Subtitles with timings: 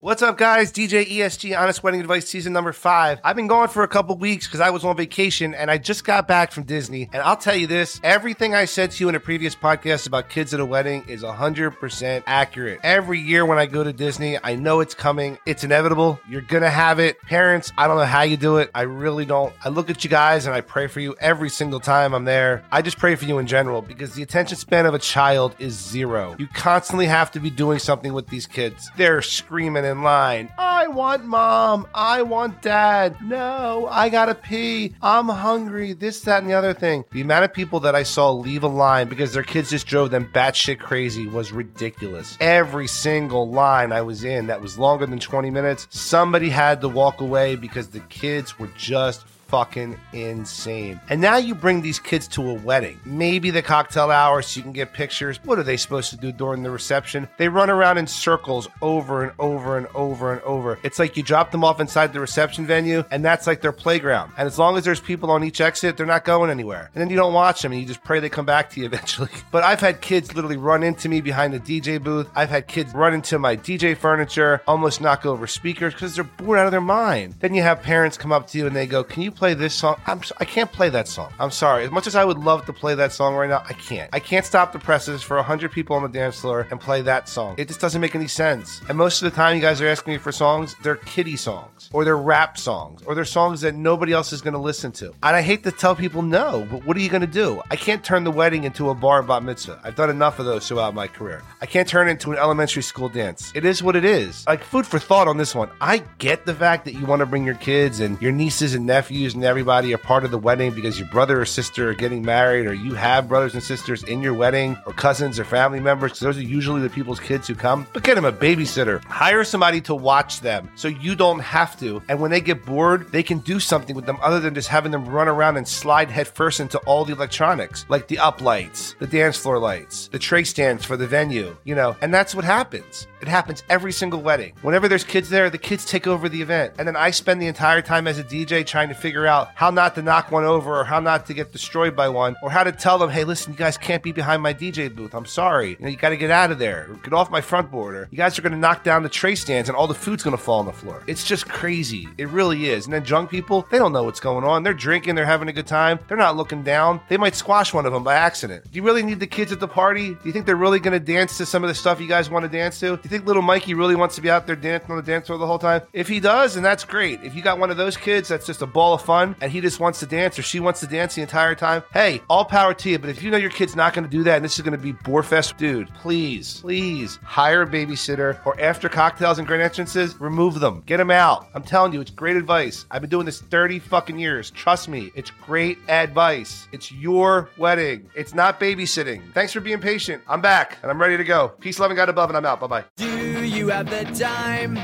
[0.00, 0.70] What's up, guys?
[0.70, 3.18] DJ ESG, Honest Wedding Advice, season number five.
[3.24, 6.04] I've been going for a couple weeks because I was on vacation and I just
[6.04, 7.10] got back from Disney.
[7.12, 10.28] And I'll tell you this everything I said to you in a previous podcast about
[10.28, 12.78] kids at a wedding is 100% accurate.
[12.84, 15.36] Every year when I go to Disney, I know it's coming.
[15.46, 16.20] It's inevitable.
[16.28, 17.20] You're going to have it.
[17.22, 18.70] Parents, I don't know how you do it.
[18.76, 19.52] I really don't.
[19.64, 22.62] I look at you guys and I pray for you every single time I'm there.
[22.70, 25.74] I just pray for you in general because the attention span of a child is
[25.74, 26.36] zero.
[26.38, 28.92] You constantly have to be doing something with these kids.
[28.96, 30.50] They're screaming in line.
[30.58, 31.86] I want mom.
[31.94, 33.16] I want dad.
[33.22, 34.94] No, I gotta pee.
[35.02, 35.92] I'm hungry.
[35.92, 37.04] This, that, and the other thing.
[37.10, 40.10] The amount of people that I saw leave a line because their kids just drove
[40.10, 42.36] them batshit crazy was ridiculous.
[42.40, 46.88] Every single line I was in that was longer than 20 minutes, somebody had to
[46.88, 51.00] walk away because the kids were just fucking insane.
[51.08, 54.62] And now you bring these kids to a wedding, maybe the cocktail hour so you
[54.62, 55.40] can get pictures.
[55.44, 57.28] What are they supposed to do during the reception?
[57.38, 60.78] They run around in circles over and over and over and over.
[60.82, 64.32] It's like you drop them off inside the reception venue, and that's like their playground.
[64.36, 66.90] And as long as there's people on each exit, they're not going anywhere.
[66.94, 68.86] And then you don't watch them and you just pray they come back to you
[68.92, 69.30] eventually.
[69.50, 72.28] But I've had kids literally run into me behind the DJ booth.
[72.34, 76.58] I've had kids run into my DJ furniture, almost knock over speakers because they're bored
[76.58, 77.34] out of their mind.
[77.40, 79.74] Then you have parents come up to you and they go, Can you play this
[79.74, 80.00] song?
[80.06, 81.32] I'm, I can't play that song.
[81.38, 81.84] I'm sorry.
[81.84, 84.10] As much as I would love to play that song right now, I can't.
[84.12, 87.28] I can't stop the presses for 100 people on the dance floor and play that
[87.28, 87.54] song.
[87.56, 88.80] It just doesn't make any sense.
[88.88, 91.88] And most of the time, you guys are asking me for songs, they're kiddie songs,
[91.92, 95.14] or they're rap songs, or they're songs that nobody else is going to listen to.
[95.22, 97.62] And I hate to tell people no, but what are you going to do?
[97.70, 99.80] I can't turn the wedding into a bar bat mitzvah.
[99.84, 101.42] I've done enough of those throughout my career.
[101.60, 103.52] I can't turn it into an elementary school dance.
[103.54, 104.46] It is what it is.
[104.46, 105.70] Like food for thought on this one.
[105.80, 108.84] I get the fact that you want to bring your kids and your nieces and
[108.86, 112.22] nephews and everybody are part of the wedding because your brother or sister are getting
[112.22, 116.18] married, or you have brothers and sisters in your wedding, or cousins or family members.
[116.18, 117.86] those are usually the people's kids who come.
[117.92, 119.02] But get them a babysitter.
[119.04, 122.02] Hire somebody to watch them so you don't have to.
[122.08, 124.92] And when they get bored, they can do something with them other than just having
[124.92, 129.06] them run around and slide headfirst into all the electronics, like the up lights, the
[129.06, 131.96] dance floor lights, the tray stands for the venue, you know.
[132.00, 133.06] And that's what happens.
[133.20, 134.54] It happens every single wedding.
[134.62, 136.74] Whenever there's kids there, the kids take over the event.
[136.78, 139.70] And then I spend the entire time as a DJ trying to figure out how
[139.70, 142.62] not to knock one over or how not to get destroyed by one or how
[142.62, 145.14] to tell them, hey, listen, you guys can't be behind my DJ booth.
[145.14, 145.70] I'm sorry.
[145.70, 146.88] You know, you got to get out of there.
[147.02, 148.08] Get off my front border.
[148.10, 150.36] You guys are going to knock down the tray stands and all the food's going
[150.36, 151.02] to fall on the floor.
[151.06, 152.08] It's just crazy.
[152.18, 152.84] It really is.
[152.84, 154.62] And then drunk people, they don't know what's going on.
[154.62, 155.98] They're drinking, they're having a good time.
[156.06, 157.00] They're not looking down.
[157.08, 158.70] They might squash one of them by accident.
[158.70, 159.97] Do you really need the kids at the party?
[160.06, 162.30] Do you think they're really going to dance to some of the stuff you guys
[162.30, 162.96] want to dance to?
[162.96, 165.26] Do you think little Mikey really wants to be out there dancing on the dance
[165.26, 165.82] floor the whole time?
[165.92, 167.22] If he does, then that's great.
[167.22, 169.60] If you got one of those kids that's just a ball of fun and he
[169.60, 172.74] just wants to dance or she wants to dance the entire time, hey, all power
[172.74, 172.98] to you.
[172.98, 174.76] But if you know your kid's not going to do that and this is going
[174.76, 180.20] to be Borefest, dude, please, please hire a babysitter or after cocktails and grand entrances,
[180.20, 180.82] remove them.
[180.86, 181.48] Get them out.
[181.54, 182.86] I'm telling you, it's great advice.
[182.90, 184.50] I've been doing this 30 fucking years.
[184.50, 186.68] Trust me, it's great advice.
[186.72, 188.08] It's your wedding.
[188.14, 189.32] It's not babysitting.
[189.34, 189.87] Thanks for being patient.
[189.88, 191.48] I'm back and I'm ready to go.
[191.60, 192.60] Peace, love, and God above, and I'm out.
[192.60, 192.84] Bye bye.
[192.96, 194.76] Do you have the time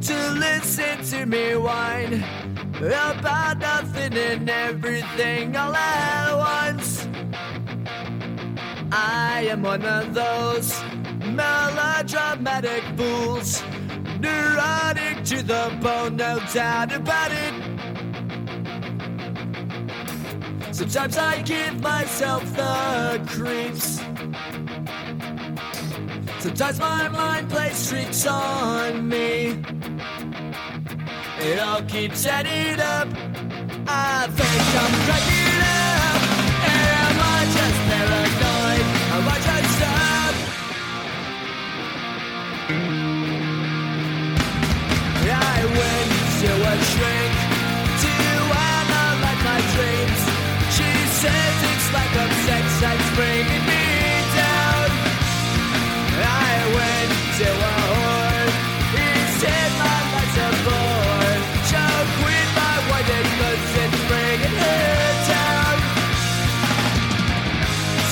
[0.00, 2.14] to listen to me whine
[2.74, 7.06] about nothing and everything all at once?
[8.90, 10.82] I am one of those
[11.26, 13.62] melodramatic fools,
[14.18, 17.54] neurotic to the bone, no doubt about it.
[20.74, 24.00] Sometimes I give myself the creeps.
[26.40, 29.62] Sometimes my mind plays tricks on me.
[31.38, 33.08] It all keeps adding up.
[33.86, 36.20] I think I'm cracking up.
[36.64, 38.84] Am I just paranoid?
[39.16, 40.34] Am I just up?
[45.32, 46.10] I went
[46.40, 47.49] to a shrink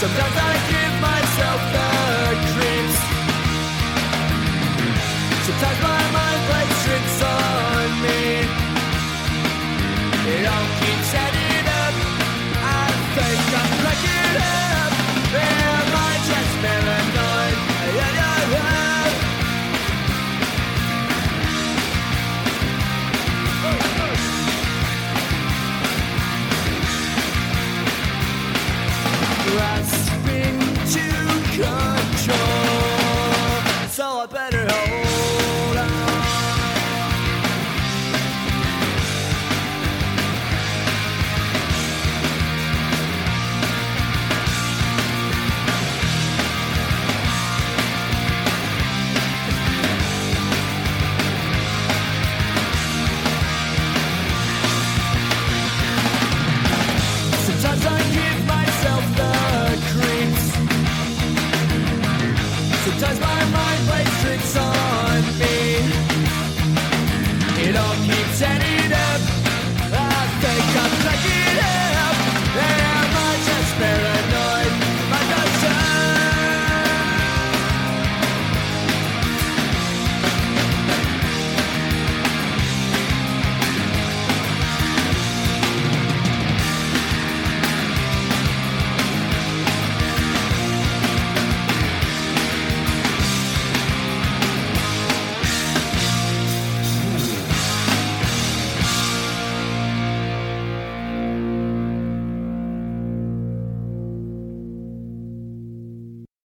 [0.00, 1.88] Sometimes I give myself the
[2.54, 2.98] creeps.
[5.44, 8.20] Sometimes my mind plays tricks on me.
[10.34, 10.68] It up.
[14.40, 14.57] I.
[34.66, 34.97] girl.